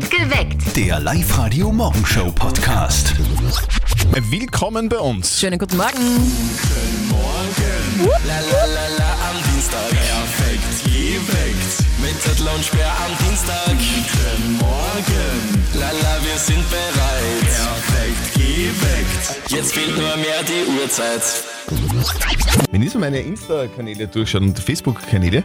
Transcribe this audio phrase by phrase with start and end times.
[0.00, 0.74] Geweckt.
[0.74, 3.12] Der Live-Radio-Morgenshow-Podcast.
[4.30, 5.38] Willkommen bei uns.
[5.38, 6.32] Schönen guten Morgen.
[8.26, 9.90] La la la la am Dienstag.
[9.90, 11.84] Perfekt geweckt.
[12.00, 13.68] Mit Zettel und Sperr am Dienstag.
[13.68, 15.62] Guten Morgen.
[15.74, 17.42] La la, wir sind bereit.
[17.42, 18.41] Perfekt geweckt.
[19.48, 21.22] Jetzt fehlt nur mehr die Uhrzeit.
[22.70, 25.42] Wenn ich so meine Insta-Kanäle durchschaue und Facebook-Kanäle,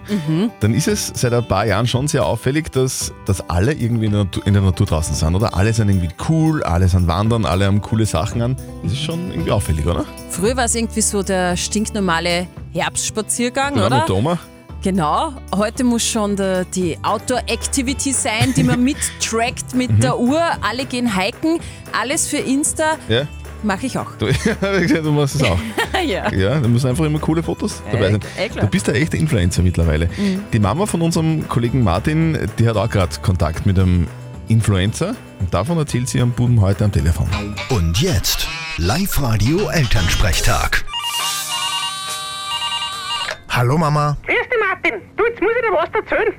[0.60, 4.12] dann ist es seit ein paar Jahren schon sehr auffällig, dass, dass alle irgendwie in
[4.12, 5.36] der, Natur, in der Natur draußen sind.
[5.36, 8.58] Oder alle sind irgendwie cool, alle sind wandern, alle haben coole Sachen an.
[8.84, 10.04] Das ist schon irgendwie auffällig, oder?
[10.30, 14.00] Früher war es irgendwie so der stinknormale Herbstspaziergang, Ja, oder?
[14.00, 14.40] mit der Oma.
[14.84, 15.34] Genau.
[15.56, 20.40] Heute muss schon der, die Outdoor-Activity sein, die man mittrackt mit der Uhr.
[20.62, 21.60] Alle gehen hiken.
[22.00, 22.98] Alles für Insta.
[23.10, 23.24] Ja,
[23.64, 24.12] Mache ich auch.
[24.20, 24.28] du,
[25.02, 25.58] du machst es auch.
[26.06, 26.32] ja.
[26.32, 28.20] Ja, da müssen einfach immer coole Fotos dabei sein.
[28.38, 28.66] eh klar.
[28.66, 30.10] Du bist ein echter Influencer mittlerweile.
[30.54, 34.06] Die Mama von unserem Kollegen Martin, die hat auch gerade Kontakt mit einem
[34.48, 37.28] Influencer und davon erzählt sie ihrem Buben heute am Telefon.
[37.70, 40.86] Und jetzt Live-Radio-Elternsprechtag.
[43.50, 44.18] Hallo Mama.
[44.28, 44.37] Dich,
[44.78, 45.02] Martin.
[45.16, 46.34] Du, jetzt muss ich dir was erzählen.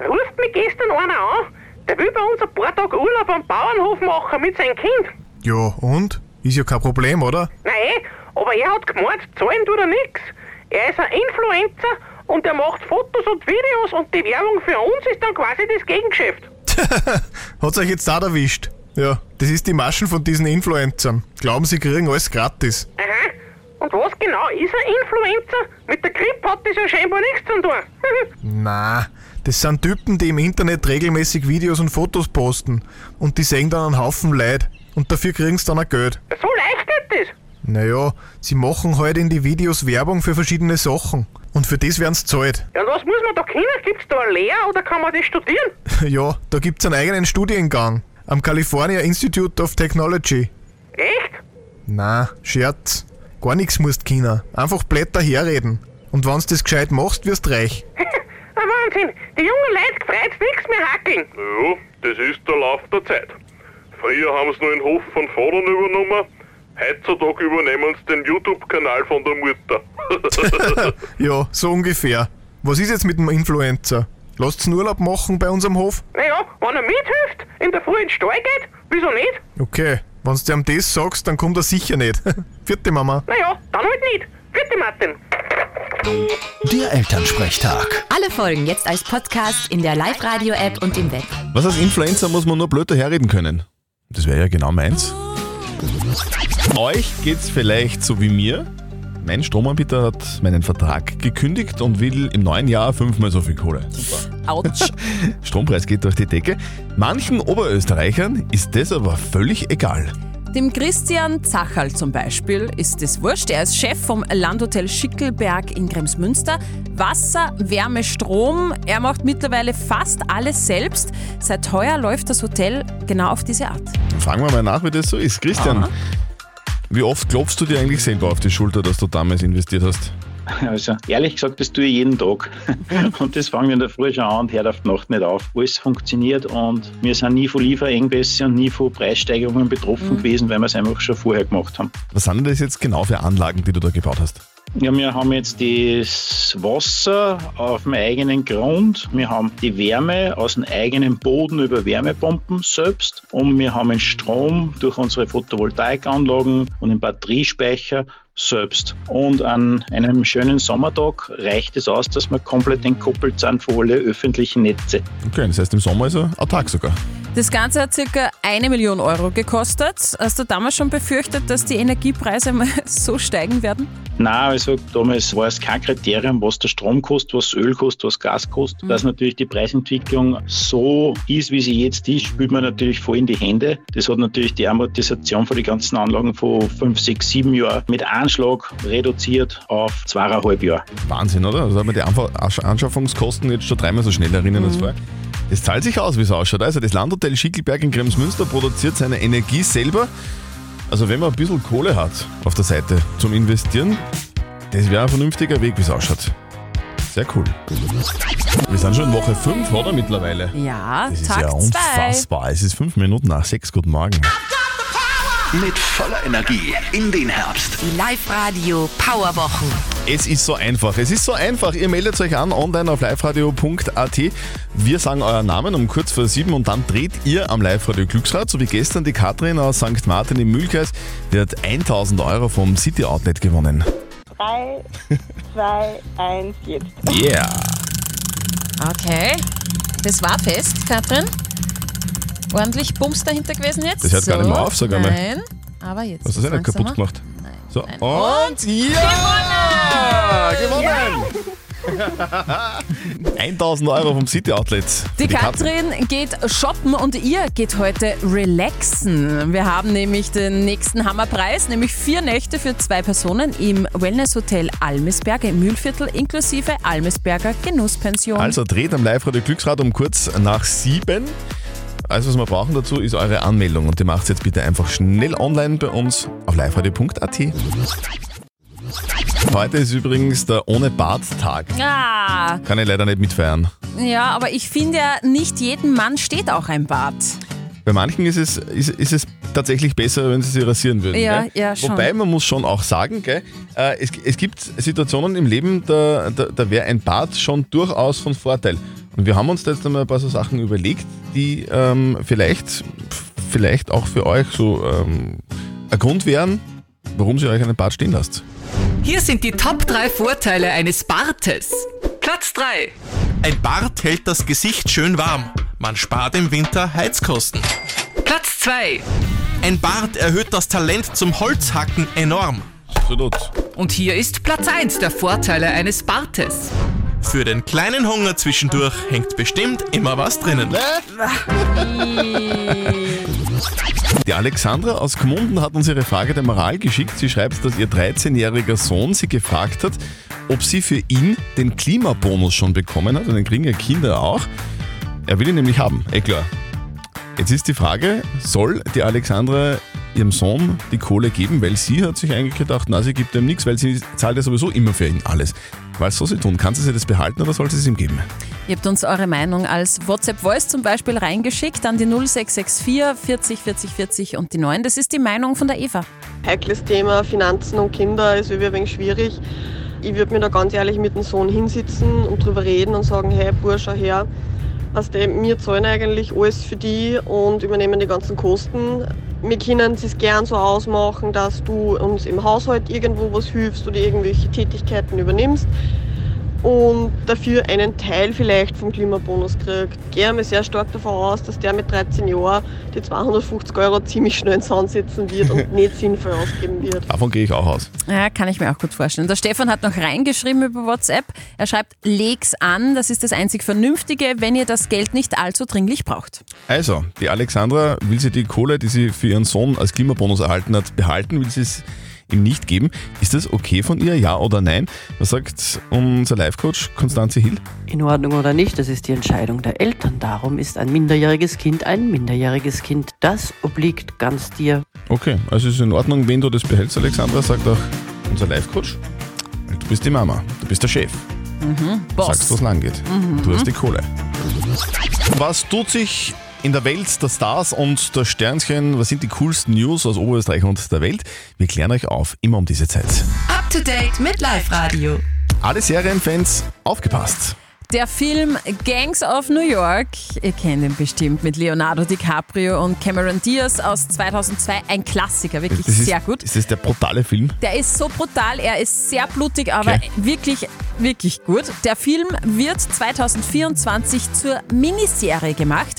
[0.00, 1.54] Ruft mich gestern einer an,
[1.88, 5.14] der will bei uns ein paar Tage Urlaub am Bauernhof machen mit seinem Kind.
[5.42, 6.20] Ja, und?
[6.42, 7.50] Ist ja kein Problem, oder?
[7.64, 10.20] Nein, aber er hat gemeint, zahlen tut er nix.
[10.70, 15.06] Er ist ein Influencer und er macht Fotos und Videos und die Werbung für uns
[15.10, 16.42] ist dann quasi das Gegengeschäft.
[17.60, 18.70] Hat's euch jetzt da erwischt?
[18.94, 21.24] Ja, das ist die Maschen von diesen Influencern.
[21.40, 22.88] Glauben, sie kriegen alles gratis.
[22.96, 23.19] Aha.
[23.80, 25.56] Und was genau ist ein Influencer?
[25.88, 27.72] Mit der Grippe hat das ja scheinbar nichts zu tun.
[28.42, 29.06] Na,
[29.44, 32.82] das sind Typen, die im Internet regelmäßig Videos und Fotos posten.
[33.18, 34.68] Und die sehen dann einen Haufen Leid.
[34.94, 36.20] Und dafür kriegen sie dann auch Geld.
[36.30, 37.34] so leicht geht das.
[37.62, 41.26] Naja, sie machen halt in die Videos Werbung für verschiedene Sachen.
[41.54, 42.66] Und für das werden sie zahlt.
[42.74, 43.64] Ja, und was muss man da können?
[43.84, 45.70] Gibt's da eine Lehre oder kann man das studieren?
[46.08, 48.02] Ja, da gibt's einen eigenen Studiengang.
[48.26, 50.50] Am California Institute of Technology.
[50.92, 51.32] Echt?
[51.86, 53.06] Na, Scherz.
[53.40, 54.44] Gar nichts musst China.
[54.52, 55.78] Einfach Blätter herreden.
[56.12, 57.86] Und wenn's das gescheit machst, wirst reich.
[57.96, 58.04] Ein
[58.56, 59.14] Wahnsinn.
[59.38, 61.26] Die jungen Leute freut's nichts mehr hackeln.
[61.36, 63.28] Ja, das ist der Lauf der Zeit.
[64.00, 66.26] Früher haben sie nur den Hof von Vatern übernommen,
[66.78, 69.82] heutzutage übernehmen sie den YouTube-Kanal von der Mutter.
[71.18, 72.28] Ja, so ungefähr.
[72.62, 74.06] Was ist jetzt mit dem Influencer?
[74.38, 76.02] Lasst's einen Urlaub machen bei unserem Hof?
[76.14, 79.40] Naja, wenn er mithilft, in der Früh in den Stall geht, wieso nicht?
[79.58, 82.20] Okay, wenn's dir am das sagst, dann kommt er sicher nicht.
[82.64, 83.22] Vierte Mama.
[83.26, 84.26] Naja, dann halt nicht.
[84.52, 85.14] Bitte, Martin.
[86.72, 88.04] Der Elternsprechtag.
[88.08, 91.24] Alle Folgen jetzt als Podcast in der Live-Radio-App und im Web.
[91.52, 93.62] Was als Influencer muss man nur blöd herreden können?
[94.08, 95.14] Das wäre ja genau meins.
[96.76, 98.66] Euch geht's vielleicht so wie mir.
[99.26, 103.80] Mein Stromanbieter hat meinen Vertrag gekündigt und will im neuen Jahr fünfmal so viel Kohle.
[104.46, 104.90] Autsch.
[105.42, 106.56] Strompreis geht durch die Decke.
[106.96, 110.12] Manchen Oberösterreichern ist das aber völlig egal.
[110.54, 113.50] Dem Christian Zacherl zum Beispiel ist es wurscht.
[113.50, 116.58] Er ist Chef vom Landhotel Schickelberg in Kremsmünster.
[116.96, 118.74] Wasser, Wärme, Strom.
[118.84, 121.12] Er macht mittlerweile fast alles selbst.
[121.38, 123.82] Seit heuer läuft das Hotel genau auf diese Art.
[124.18, 125.40] Fragen wir mal nach, wie das so ist.
[125.40, 125.86] Christian,
[126.90, 130.12] wie oft klopfst du dir eigentlich selber auf die Schulter, dass du damals investiert hast?
[130.66, 132.50] Also ehrlich gesagt, das tue ich jeden Tag.
[133.20, 135.22] Und das fange ich in der Früh schon an und hört auf die Nacht nicht
[135.22, 135.48] auf.
[135.54, 140.58] Alles funktioniert und wir sind nie von Lieferengpässen und nie von Preissteigerungen betroffen gewesen, weil
[140.58, 141.92] wir es einfach schon vorher gemacht haben.
[142.12, 144.40] Was sind denn das jetzt genau für Anlagen, die du da gebaut hast?
[144.80, 150.54] Ja, wir haben jetzt das Wasser auf dem eigenen Grund, wir haben die Wärme aus
[150.54, 156.88] dem eigenen Boden über Wärmepumpen selbst und wir haben den Strom durch unsere Photovoltaikanlagen und
[156.88, 158.06] den Batteriespeicher
[158.36, 158.94] selbst.
[159.08, 163.96] Und an einem schönen Sommertag reicht es aus, dass wir komplett entkoppelt sind von alle
[163.96, 165.02] öffentlichen Netze.
[165.26, 166.92] Okay, das heißt im Sommer ist er autark sogar.
[167.36, 170.16] Das Ganze hat circa eine Million Euro gekostet.
[170.18, 173.86] Hast du damals schon befürchtet, dass die Energiepreise mal so steigen werden?
[174.18, 178.18] Nein, also damals war es kein Kriterium, was der Strom kostet, was Öl kostet, was
[178.18, 178.90] Gas kostet.
[178.90, 183.26] Dass natürlich die Preisentwicklung so ist, wie sie jetzt ist, spielt man natürlich voll in
[183.26, 183.78] die Hände.
[183.94, 188.04] Das hat natürlich die Amortisation von den ganzen Anlagen von 5, 6, 7 Jahren mit
[188.04, 190.82] Anschlag reduziert auf zweieinhalb Jahre.
[191.06, 191.62] Wahnsinn, oder?
[191.62, 194.96] Also hat man die Anschaffungskosten jetzt schon dreimal so schnell erinnern als vorher.
[195.50, 196.62] Es zahlt sich aus, wie es ausschaut.
[196.62, 200.06] Also das Landhotel Schickelberg in Kremsmünster produziert seine Energie selber.
[200.90, 202.12] Also wenn man ein bisschen Kohle hat
[202.44, 203.98] auf der Seite zum Investieren,
[204.70, 206.30] das wäre ein vernünftiger Weg, wie es ausschaut.
[207.12, 207.44] Sehr cool.
[208.68, 210.50] Wir sind schon in Woche 5, oder mittlerweile?
[210.54, 211.56] Ja, Das ist Tag ja 2.
[211.56, 212.50] unfassbar.
[212.50, 213.72] Es ist fünf Minuten nach sechs.
[213.72, 214.20] Guten Morgen.
[215.52, 217.78] Mit voller Energie in den Herbst.
[217.82, 219.66] Die Live-Radio Powerwochen.
[220.06, 220.96] Es ist so einfach.
[220.96, 221.74] Es ist so einfach.
[221.74, 224.20] Ihr meldet euch an online auf liveradio.at.
[224.74, 228.48] Wir sagen euren Namen um kurz vor sieben und dann dreht ihr am Live-Radio Glücksrad,
[228.48, 230.06] so wie gestern die Katrin aus St.
[230.06, 230.92] Martin im Mühlkreis.
[231.32, 233.82] Die hat 1000 Euro vom City Outlet gewonnen.
[234.36, 234.84] 3,
[235.54, 236.86] 2, 1, jetzt.
[237.10, 237.50] Yeah!
[238.88, 239.36] Okay.
[240.04, 241.24] Das war fest, Katrin.
[242.54, 244.04] Ordentlich Bums dahinter gewesen jetzt.
[244.04, 245.10] Das hört gar nicht mehr auf, sag einmal.
[245.10, 245.42] Nein,
[245.80, 246.24] aber jetzt.
[246.26, 247.22] Hast du das eh nicht kaputt gemacht?
[247.42, 247.52] Nein.
[247.68, 247.98] So, Nein.
[248.00, 250.52] und ja!
[250.60, 251.24] Gewonnen!
[253.38, 254.84] 1000 Euro vom City Outlet.
[254.84, 255.88] für Die Katrin.
[255.90, 259.52] Katrin geht shoppen und ihr geht heute relaxen.
[259.52, 265.48] Wir haben nämlich den nächsten Hammerpreis, nämlich vier Nächte für zwei Personen im Wellnesshotel Almesberger
[265.48, 268.38] im Mühlviertel inklusive Almesberger Genusspension.
[268.38, 271.24] Also dreht am Live-Radio Glücksrad um kurz nach sieben.
[272.10, 275.32] Alles, was wir brauchen dazu, ist eure Anmeldung und die macht jetzt bitte einfach schnell
[275.36, 277.38] online bei uns auf liveradio.at.
[279.54, 281.66] Heute ist übrigens der Ohne Bart-Tag.
[281.80, 283.68] ah, Kann ich leider nicht mitfeiern.
[283.96, 287.14] ja, aber ich finde ja, nicht jedem Mann steht auch ein Bart.
[287.84, 291.20] Bei manchen ist es, ist, ist es tatsächlich besser, wenn sie sich rasieren würden.
[291.20, 291.50] Ja, gell?
[291.54, 291.90] ja, schon.
[291.90, 293.42] Wobei man muss schon auch sagen, gell,
[293.76, 298.18] äh, es, es gibt Situationen im Leben, da, da, da wäre ein Bart schon durchaus
[298.18, 298.76] von Vorteil.
[299.16, 301.04] Und wir haben uns da jetzt einmal ein paar so Sachen überlegt,
[301.34, 302.84] die ähm, vielleicht,
[303.50, 305.38] vielleicht auch für euch so ähm,
[305.90, 306.60] ein Grund wären,
[307.16, 308.42] warum ihr euch einen Bart stehen lasst.
[309.02, 311.72] Hier sind die Top 3 Vorteile eines Bartes.
[312.20, 312.92] Platz 3.
[313.42, 315.50] Ein Bart hält das Gesicht schön warm.
[315.78, 317.60] Man spart im Winter Heizkosten.
[318.24, 319.00] Platz 2.
[319.62, 322.62] Ein Bart erhöht das Talent zum Holzhacken enorm.
[322.94, 323.34] Absolut.
[323.76, 326.70] Und hier ist Platz 1 der Vorteile eines Bartes.
[327.30, 330.68] Für den kleinen Hunger zwischendurch hängt bestimmt immer was drinnen.
[334.26, 337.16] Die Alexandra aus Gmunden hat uns ihre Frage der Moral geschickt.
[337.16, 339.92] Sie schreibt, dass ihr 13-jähriger Sohn sie gefragt hat,
[340.48, 343.28] ob sie für ihn den Klimabonus schon bekommen hat.
[343.28, 344.40] Und den kriegen ja Kinder auch.
[345.28, 346.44] Er will ihn nämlich haben, eh klar.
[347.38, 349.78] Jetzt ist die Frage, soll die Alexandra
[350.16, 351.62] ihrem Sohn die Kohle geben?
[351.62, 354.42] Weil sie hat sich eigentlich gedacht, na, sie gibt ihm nichts, weil sie zahlt ja
[354.42, 355.54] sowieso immer für ihn alles.
[356.00, 356.56] Was soll sie tun?
[356.56, 358.18] Kann sie sich das behalten oder soll sie es ihm geben?
[358.68, 363.90] Ihr habt uns eure Meinung als WhatsApp-Voice zum Beispiel reingeschickt an die 0664 40 40
[363.90, 364.82] 40 und die 9.
[364.82, 366.00] Das ist die Meinung von der Eva.
[366.46, 369.38] Heikles Thema, Finanzen und Kinder ist irgendwie ein wenig schwierig.
[370.00, 373.30] Ich würde mir da ganz ehrlich mit dem Sohn hinsitzen und drüber reden und sagen,
[373.30, 374.26] hey Bursch, schau her,
[374.94, 379.04] also wir zahlen eigentlich alles für die und übernehmen die ganzen Kosten.
[379.42, 383.98] Wir können es gern so ausmachen, dass du uns im Haushalt irgendwo was hilfst oder
[383.98, 385.66] irgendwelche Tätigkeiten übernimmst
[386.62, 389.98] und dafür einen Teil vielleicht vom Klimabonus kriegt.
[390.10, 392.64] Ich gehe mir sehr stark davon aus, dass der mit 13 Jahren
[392.94, 397.08] die 250 Euro ziemlich schnell in den Sand setzen wird und nicht sinnvoll ausgeben wird.
[397.08, 397.90] Davon gehe ich auch aus.
[398.06, 399.28] Ja, kann ich mir auch gut vorstellen.
[399.28, 401.24] Der Stefan hat noch reingeschrieben über WhatsApp.
[401.56, 405.64] Er schreibt, leg's an, das ist das einzig Vernünftige, wenn ihr das Geld nicht allzu
[405.64, 406.44] dringlich braucht.
[406.68, 410.76] Also, die Alexandra will sie die Kohle, die sie für ihren Sohn als Klimabonus erhalten
[410.76, 411.82] hat, behalten, will sie es
[412.32, 412.90] ihm nicht geben.
[413.20, 414.86] Ist das okay von ihr, ja oder nein?
[415.18, 417.56] Was sagt unser Life-Coach Konstanze Hill?
[417.86, 420.18] In Ordnung oder nicht, das ist die Entscheidung der Eltern.
[420.18, 423.10] Darum ist ein minderjähriges Kind ein minderjähriges Kind.
[423.20, 424.82] Das obliegt ganz dir.
[425.08, 427.76] Okay, also ist in Ordnung, wenn du das behältst, Alexandra, sagt auch
[428.30, 428.96] unser Life-Coach.
[429.78, 431.10] Du bist die Mama, du bist der Chef.
[431.60, 432.26] Mhm, Du Boss.
[432.28, 433.02] sagst, wo es lang geht.
[433.10, 433.42] Mhm.
[433.42, 434.00] Du hast die Kohle.
[435.36, 438.98] Was tut sich in der Welt der Stars und der Sternchen?
[438.98, 441.22] Was sind die coolsten News aus Oberösterreich und der Welt?
[441.58, 443.04] Wir klären euch auf, immer um diese Zeit.
[443.48, 445.18] Up to date mit Live-Radio.
[445.62, 447.56] Alle Serienfans, aufgepasst.
[447.92, 450.06] Der Film Gangs of New York,
[450.42, 455.86] ihr kennt ihn bestimmt mit Leonardo DiCaprio und Cameron Diaz aus 2002, ein Klassiker, wirklich
[455.86, 456.44] Das ist, sehr gut.
[456.44, 457.50] Ist das der brutale Film?
[457.60, 460.10] Der ist so brutal, er ist sehr blutig, aber Okay.
[460.16, 461.64] wirklich, wirklich gut.
[461.82, 465.96] Der Film wird 2024 zur Miniserie gemacht.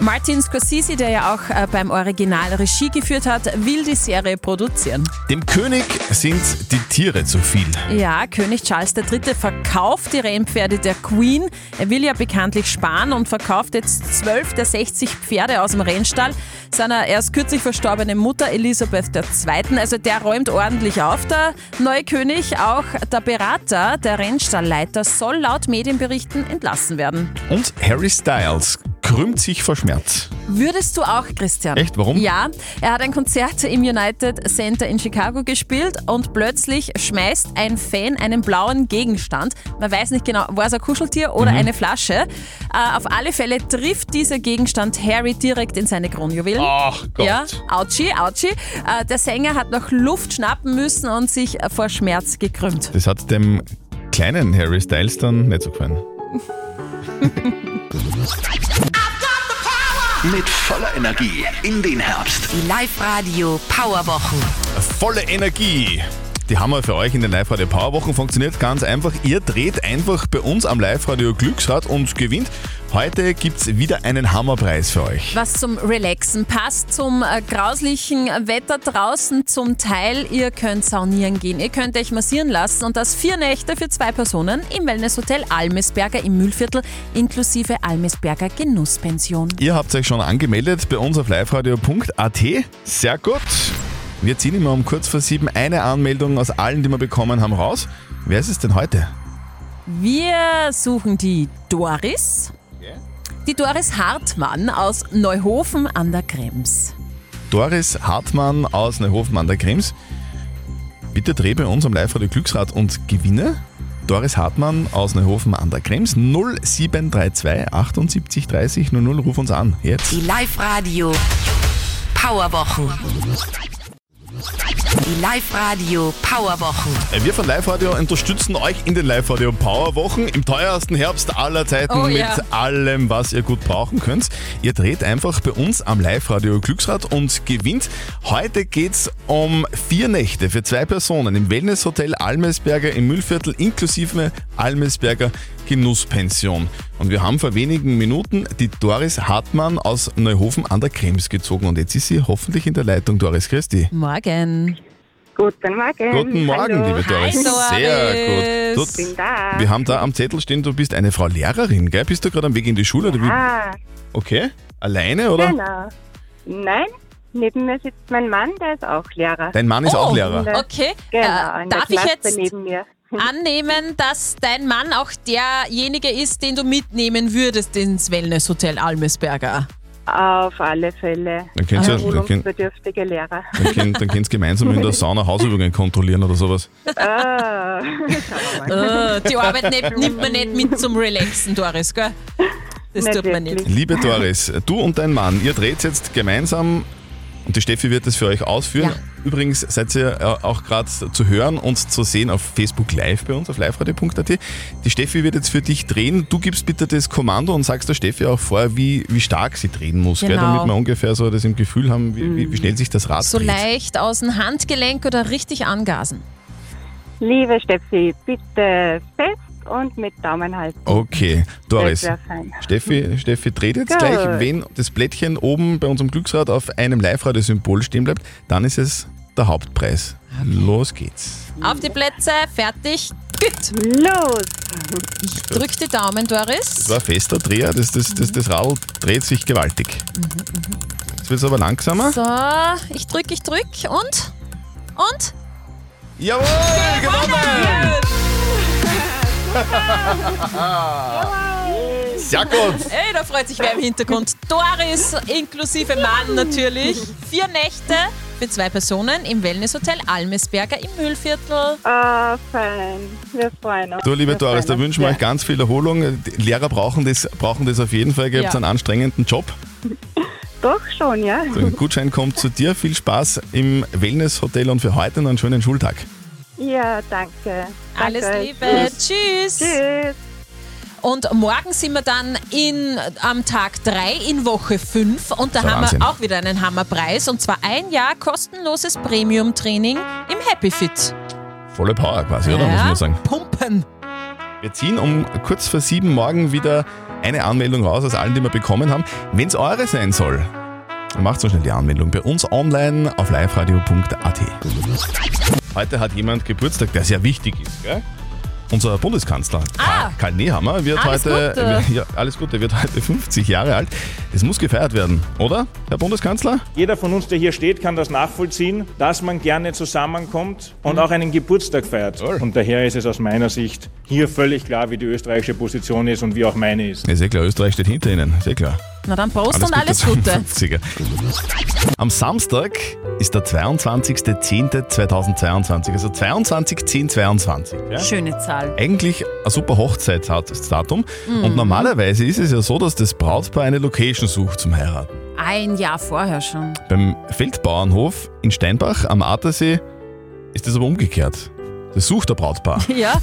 [0.00, 5.04] Martin Scorsese, der ja auch äh, beim Original Regie geführt hat, will die Serie produzieren.
[5.30, 7.66] Dem König sind die Tiere zu viel.
[7.96, 9.34] Ja, König Charles III.
[9.34, 11.48] verkauft die Rennpferde der Queen.
[11.78, 16.32] Er will ja bekanntlich sparen und verkauft jetzt 12 der 60 Pferde aus dem Rennstall
[16.74, 19.78] seiner erst kürzlich verstorbenen Mutter Elisabeth II.
[19.78, 22.58] Also der räumt ordentlich auf, der neue König.
[22.58, 27.30] Auch der Berater, der Rennstallleiter, soll laut Medienberichten entlassen werden.
[27.50, 28.78] Und Harry Styles
[29.14, 30.28] krümmt sich vor Schmerz.
[30.48, 31.76] Würdest du auch, Christian?
[31.76, 31.96] Echt?
[31.98, 32.16] Warum?
[32.16, 32.48] Ja,
[32.80, 38.16] er hat ein Konzert im United Center in Chicago gespielt und plötzlich schmeißt ein Fan
[38.16, 39.54] einen blauen Gegenstand.
[39.80, 41.58] Man weiß nicht genau, war es ein Kuscheltier oder Mhm.
[41.58, 42.14] eine Flasche.
[42.14, 42.26] Äh,
[42.96, 46.62] auf alle Fälle trifft dieser Gegenstand Harry direkt in seine Kronjuwelen.
[46.64, 47.26] Ach Gott.
[47.26, 48.48] Ja, Autschi, Autschi.
[48.48, 52.90] Äh, der Sänger hat noch Luft schnappen müssen und sich vor Schmerz gekrümmt.
[52.94, 53.62] Das hat dem
[54.10, 55.98] kleinen Harry Styles dann nicht so gefallen.
[60.30, 62.48] Mit voller Energie in den Herbst.
[62.52, 64.38] Die Live-Radio Powerwochen.
[65.00, 66.00] Volle Energie.
[66.48, 68.14] Die haben wir für euch in den Live-Radio Powerwochen.
[68.14, 69.12] Funktioniert ganz einfach.
[69.24, 72.48] Ihr dreht einfach bei uns am Live-Radio Glücksrad und gewinnt.
[72.92, 75.34] Heute gibt es wieder einen Hammerpreis für euch.
[75.34, 80.26] Was zum Relaxen passt, zum äh, grauslichen Wetter draußen zum Teil.
[80.30, 84.12] Ihr könnt saunieren gehen, ihr könnt euch massieren lassen und das vier Nächte für zwei
[84.12, 86.82] Personen im Wellnesshotel Almesberger im Mühlviertel
[87.14, 89.48] inklusive Almesberger Genusspension.
[89.58, 92.40] Ihr habt euch schon angemeldet bei uns auf liveradio.at.
[92.84, 93.40] Sehr gut.
[94.20, 97.54] Wir ziehen immer um kurz vor sieben eine Anmeldung aus allen, die wir bekommen haben,
[97.54, 97.88] raus.
[98.26, 99.08] Wer ist es denn heute?
[99.86, 102.52] Wir suchen die Doris.
[103.48, 106.94] Die Doris Hartmann aus Neuhofen an der Krems.
[107.50, 109.94] Doris Hartmann aus Neuhofen an der Krems.
[111.12, 113.60] Bitte dreh bei uns am Live-Radio Glücksrad und gewinne.
[114.06, 119.18] Doris Hartmann aus Neuhofen an der Krems 0732 78 30 00.
[119.18, 119.74] Ruf uns an.
[119.82, 120.12] Jetzt.
[120.12, 121.12] Die Live-Radio
[122.14, 122.92] Powerwochen.
[125.12, 126.90] Die Live-Radio Powerwochen.
[127.22, 131.36] Wir von Live Radio unterstützen euch in den Live Radio Power Wochen im teuersten Herbst
[131.36, 132.38] aller Zeiten Oh mit ja.
[132.50, 134.28] allem, was ihr gut brauchen könnt.
[134.62, 137.90] Ihr dreht einfach bei uns am Live Radio Glücksrad und gewinnt.
[138.24, 145.30] Heute geht's um vier Nächte für zwei Personen im Wellnesshotel Almesberger im Müllviertel inklusive Almesberger
[145.68, 146.68] Genusspension.
[146.98, 151.66] Und wir haben vor wenigen Minuten die Doris Hartmann aus Neuhofen an der Krems gezogen
[151.66, 153.18] und jetzt ist sie hoffentlich in der Leitung.
[153.18, 153.88] Doris Christi.
[153.90, 154.78] Morgen.
[155.34, 156.12] Guten Morgen.
[156.12, 156.86] Guten Morgen, Hallo.
[156.96, 157.44] liebe Doris.
[157.70, 158.88] Hi, Sehr gut.
[158.88, 159.58] Ich bin da.
[159.58, 162.04] Wir haben da am Zettel stehen, du bist eine Frau Lehrerin, gell?
[162.04, 163.08] Bist du gerade am Weg in die Schule?
[163.08, 163.28] Oder wie?
[163.30, 163.70] Ah,
[164.12, 164.50] Okay.
[164.80, 165.46] Alleine oder?
[165.48, 165.88] genau.
[166.44, 166.86] Nein,
[167.32, 169.50] neben mir sitzt mein Mann, der ist auch Lehrer.
[169.52, 170.40] Dein Mann ist auch Oh, Lehrer.
[170.58, 170.92] Okay.
[171.10, 171.24] Genau,
[171.58, 172.84] Äh, in der darf ich Klasse jetzt neben mir.
[173.12, 179.66] annehmen, dass dein Mann auch derjenige ist, den du mitnehmen würdest ins Wellnesshotel Almesberger?
[180.04, 181.46] Auf alle Fälle.
[181.54, 183.44] Dann könnt- Schulungsbedürftige Lehrer.
[183.56, 186.68] Dann könnt, dann könnt ihr gemeinsam in der Sauna Hausübungen kontrollieren oder sowas.
[186.96, 192.10] ah, Äh, die Arbeit nicht, nimmt man nicht mit zum Relaxen, Doris, gell?
[192.94, 193.66] Das Nicht tut man wirklich.
[193.66, 193.76] nicht.
[193.76, 196.84] Liebe Doris, du und dein Mann, ihr dreht jetzt gemeinsam
[197.46, 198.90] und die Steffi wird das für euch ausführen.
[198.90, 198.96] Ja.
[199.24, 203.34] Übrigens seid ihr äh, auch gerade zu hören und zu sehen auf Facebook Live bei
[203.34, 204.38] uns auf liveradio.at.
[204.84, 206.26] Die Steffi wird jetzt für dich drehen.
[206.28, 209.68] Du gibst bitte das Kommando und sagst der Steffi auch vor, wie, wie stark sie
[209.68, 210.30] drehen muss, gell?
[210.30, 210.42] Genau.
[210.54, 213.24] damit wir ungefähr so das im Gefühl haben, wie, wie, wie schnell sich das Rad
[213.24, 213.46] So dreht.
[213.48, 216.20] leicht aus dem Handgelenk oder richtig angasen.
[217.20, 220.78] liebe Steffi, bitte fest und mit Daumen halten.
[220.84, 222.02] Okay, Doris.
[222.02, 222.18] Das.
[222.64, 223.98] Steffi, Steffi dreht jetzt Gut.
[223.98, 228.78] gleich, wenn das Blättchen oben bei unserem Glücksrad auf einem Live-Radio-Symbol stehen bleibt, dann ist
[228.78, 230.16] es der Hauptpreis.
[230.44, 231.52] Los geht's.
[231.62, 233.84] Auf die Plätze, fertig, gut.
[233.96, 234.42] Los!
[235.22, 236.88] Ich drück die Daumen, Das Doris.
[236.88, 239.88] war ein fester Dreher, das, das, das, das Radl dreht sich gewaltig.
[241.18, 242.12] Jetzt wird es aber langsamer.
[242.12, 242.24] So,
[242.94, 244.32] ich drück, ich drück und?
[244.96, 245.34] Und?
[246.18, 246.44] Jawohl,
[247.00, 248.31] gewonnen!
[252.16, 252.86] Sehr gut.
[252.90, 254.32] Ey, da freut sich wer im Hintergrund.
[254.48, 256.98] Doris inklusive Mann natürlich.
[257.30, 257.94] Vier Nächte
[258.38, 261.76] für zwei Personen im Wellnesshotel Almesberger im Mühlviertel.
[261.84, 262.98] Ah, fein.
[263.32, 264.02] Wir freuen uns.
[264.04, 266.22] Du, liebe Wir Doris, da wünschen wir euch ganz viel Erholung.
[266.24, 268.32] Die Lehrer brauchen das, brauchen das auf jeden Fall.
[268.32, 268.58] Ihr habt Ja.
[268.58, 269.44] einen anstrengenden Job.
[270.62, 271.42] Doch schon, ja.
[271.56, 272.74] Der Gutschein kommt zu dir.
[272.76, 275.96] Viel Spaß im Wellnesshotel und für heute noch einen schönen Schultag.
[276.56, 277.66] Ja, danke.
[277.98, 278.40] Alles danke.
[278.40, 278.66] Liebe.
[278.88, 279.58] Tschüss.
[279.58, 280.14] Tschüss.
[281.00, 285.82] Und morgen sind wir dann in, am Tag 3 in Woche 5 und da haben
[285.82, 286.00] Wahnsinn.
[286.00, 291.12] wir auch wieder einen Hammerpreis und zwar ein Jahr kostenloses Premium-Training im Happy Fit.
[291.74, 292.68] Volle Power quasi, oder?
[292.68, 293.18] Muss man sagen.
[293.24, 293.84] Pumpen.
[294.60, 296.84] Wir ziehen um kurz vor sieben morgen wieder
[297.22, 299.04] eine Anmeldung raus aus allen, die wir bekommen haben.
[299.32, 300.46] Wenn es eure sein soll,
[301.20, 304.40] macht so schnell die Anmeldung bei uns online auf liveradio.at.
[305.74, 307.82] Heute hat jemand Geburtstag, der sehr wichtig ist.
[307.82, 308.02] Gell?
[308.72, 310.10] Unser Bundeskanzler Ah.
[310.16, 311.84] Karl, Nehammer wird Alles heute Gute.
[311.94, 313.88] ja, alles Gute, wird heute 50 Jahre alt.
[314.32, 316.58] Das muss gefeiert werden, oder, Herr Bundeskanzler?
[316.74, 321.10] Jeder von uns, der hier steht, kann das nachvollziehen, dass man gerne zusammenkommt und auch
[321.10, 322.22] einen Geburtstag feiert.
[322.22, 326.22] Und daher ist es aus meiner Sicht hier völlig klar, wie die österreichische Position ist
[326.22, 327.06] und wie auch meine ist.
[327.06, 328.78] Ist eh klar, Österreich steht hinter Ihnen, ist eh klar.
[329.06, 330.30] Na dann Prost und Gute alles Gute.
[330.30, 330.78] 50er.
[331.96, 332.78] Am Samstag
[333.18, 337.90] ist der 22.10.2022, also 22.10.22.
[337.90, 337.98] Ja?
[337.98, 338.72] Schöne Zahl.
[338.78, 341.04] Eigentlich ein super Hochzeitsdatum.
[341.28, 341.44] Mhm.
[341.44, 345.12] Und normalerweise ist es ja so, dass das Brautpaar eine Location sucht zum Heiraten.
[345.36, 346.72] Ein Jahr vorher schon.
[346.88, 349.80] Beim Feldbauernhof in Steinbach am Attersee
[350.54, 351.50] ist das aber umgekehrt.
[351.94, 352.82] Das sucht der Brautpaar.
[352.96, 353.20] Ja,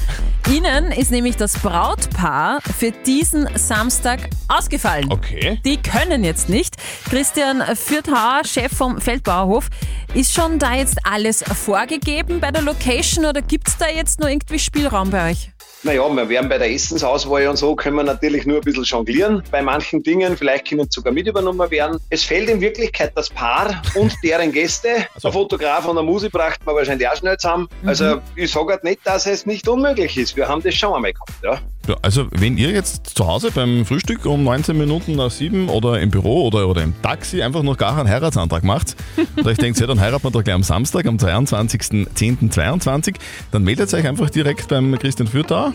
[0.49, 5.11] Ihnen ist nämlich das Brautpaar für diesen Samstag ausgefallen.
[5.11, 5.59] Okay.
[5.63, 6.75] Die können jetzt nicht.
[7.09, 9.69] Christian Fürthauer, Chef vom Feldbauerhof,
[10.13, 14.29] ist schon da jetzt alles vorgegeben bei der Location oder gibt es da jetzt nur
[14.29, 15.51] irgendwie Spielraum bei euch?
[15.83, 19.41] Naja, wir werden bei der Essensauswahl und so können wir natürlich nur ein bisschen jonglieren.
[19.49, 21.99] Bei manchen Dingen, vielleicht können sogar mit übernommen werden.
[22.09, 24.89] Es fehlt in Wirklichkeit das Paar und deren Gäste.
[25.23, 27.69] Der Fotograf und der Musik brachten wir wahrscheinlich auch schnell zusammen.
[27.85, 30.35] Also ich sage halt nicht, dass es nicht unmöglich ist.
[30.35, 31.31] Wir haben das schon einmal gehabt.
[31.43, 31.59] Ja.
[32.01, 36.09] Also wenn ihr jetzt zu Hause beim Frühstück um 19 Minuten nach 7 oder im
[36.09, 38.95] Büro oder, oder im Taxi einfach noch gar einen Heiratsantrag macht
[39.35, 43.15] und euch denkt, ja, dann heiraten wir doch gleich am Samstag, am 22.10.22,
[43.51, 45.73] dann meldet euch einfach direkt beim Christian Fürthauer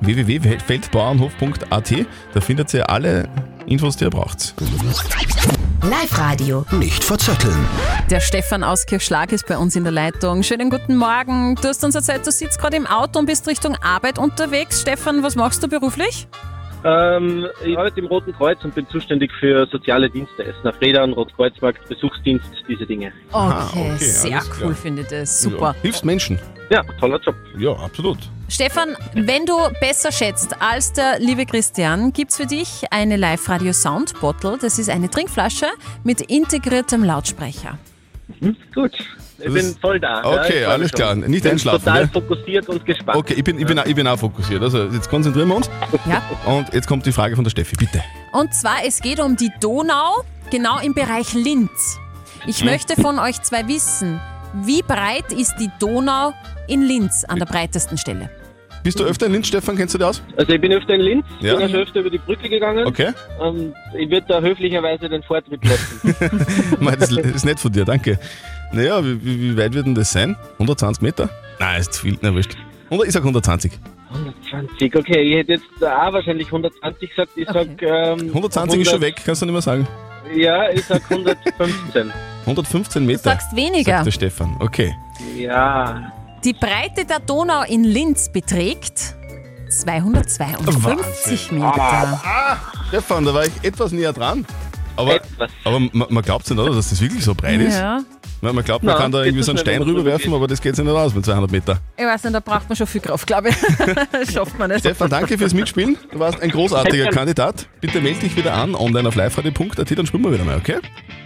[0.00, 1.94] www.feldbauernhof.at,
[2.34, 3.28] da findet ihr alle
[3.66, 4.54] Infos, die ihr braucht.
[5.84, 6.64] Live-Radio.
[6.72, 7.68] Nicht verzetteln.
[8.10, 10.42] Der Stefan aus Kirchschlag ist bei uns in der Leitung.
[10.42, 11.56] Schönen guten Morgen.
[11.56, 14.80] Du hast uns erzählt, du sitzt gerade im Auto und bist Richtung Arbeit unterwegs.
[14.80, 16.26] Stefan, was machst du beruflich?
[16.84, 20.44] Ähm, ich arbeite im Roten Kreuz und bin zuständig für soziale Dienste.
[20.44, 23.12] Essen auf Rädern, Rotkreuzmarkt, Besuchsdienst, diese Dinge.
[23.32, 25.42] Okay, sehr cool, finde ich das.
[25.42, 25.74] Super.
[25.76, 26.38] Ja, hilfst Menschen.
[26.70, 27.34] Ja, toller Job.
[27.58, 28.18] Ja, absolut.
[28.48, 34.20] Stefan, wenn du besser schätzt als der liebe Christian, gibt's für dich eine Live-Radio Sound
[34.20, 34.58] Bottle.
[34.60, 35.66] Das ist eine Trinkflasche
[36.04, 37.78] mit integriertem Lautsprecher.
[38.74, 38.92] Gut.
[39.38, 40.22] Ich Das bin voll da.
[40.24, 41.14] Okay, ja, alles klar.
[41.14, 42.10] Nicht bin einschlafen, Total ne?
[42.12, 43.18] fokussiert und gespannt.
[43.18, 44.62] Okay, ich bin, ich, bin, auch- ich bin auch fokussiert.
[44.62, 45.68] Also jetzt konzentrieren wir uns.
[46.08, 46.22] Ja.
[46.46, 48.02] Und jetzt kommt die Frage von der Steffi, bitte.
[48.32, 51.98] Und zwar, es geht um die Donau, genau im Bereich Linz.
[52.46, 52.70] Ich Mhm.
[52.70, 54.20] möchte von euch zwei wissen,
[54.62, 56.32] wie breit ist die Donau
[56.68, 58.30] in Linz an der breitesten Stelle?
[58.82, 59.76] Bist du öfter in Linz, Stefan?
[59.76, 60.22] Kennst du das aus?
[60.36, 61.54] Also ich bin öfter in Linz, Ja.
[61.56, 62.86] bin auch schon öfter über die Brücke gegangen.
[62.86, 63.12] Okay.
[63.40, 66.14] Und ich würde da höflicherweise den Vortritt lassen.
[66.80, 68.18] Mei, das ist nett von dir, danke.
[68.72, 70.36] Naja, wie, wie, wie weit wird denn das sein?
[70.58, 71.30] 120 Meter?
[71.58, 72.56] Nein, ist zu viel, na wurscht.
[73.06, 73.72] Ich sag 120.
[74.10, 75.20] 120, okay.
[75.22, 77.30] Ich hätte jetzt auch wahrscheinlich 120 gesagt.
[77.36, 77.66] Ich sag.
[77.80, 79.88] Ähm, 120 ist schon weg, kannst du nicht mehr sagen.
[80.34, 82.12] Ja, ich sag 115.
[82.40, 83.18] 115 Meter.
[83.22, 83.92] Du sagst weniger.
[83.92, 84.94] Sagt der Stefan, okay.
[85.36, 86.12] Ja.
[86.44, 89.16] Die Breite der Donau in Linz beträgt
[89.70, 91.58] 252 Wahnsinn.
[91.58, 92.20] Meter.
[92.22, 92.56] Ah,
[92.88, 94.44] Stefan, da war ich etwas näher dran.
[94.94, 95.20] Aber,
[95.64, 97.78] aber man, man glaubt nicht, oder, dass das wirklich so breit ist.
[97.78, 98.00] Ja.
[98.42, 100.00] Man, man glaubt, man Na, kann da irgendwie so einen nicht, Stein wenn man so
[100.00, 101.78] rüberwerfen, aber das geht sich nicht aus mit 200 Meter.
[101.96, 103.56] Ich weiß nicht, da braucht man schon viel Kraft, glaube ich.
[104.12, 104.80] Das schafft man nicht.
[104.80, 105.96] Stefan, danke fürs Mitspielen.
[106.12, 107.06] Du warst ein großartiger.
[107.06, 107.66] Kandidat.
[107.80, 110.76] Bitte melde dich wieder an, online auf liveradio.at, dann spielen wir wieder mal, okay?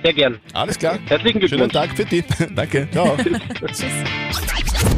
[0.04, 0.38] Sehr gern.
[0.52, 0.96] Alles klar.
[1.06, 1.72] Herzlichen Schönen Glückwunsch.
[1.72, 2.24] Tag für dich.
[2.54, 2.88] danke.
[2.92, 3.16] Ciao.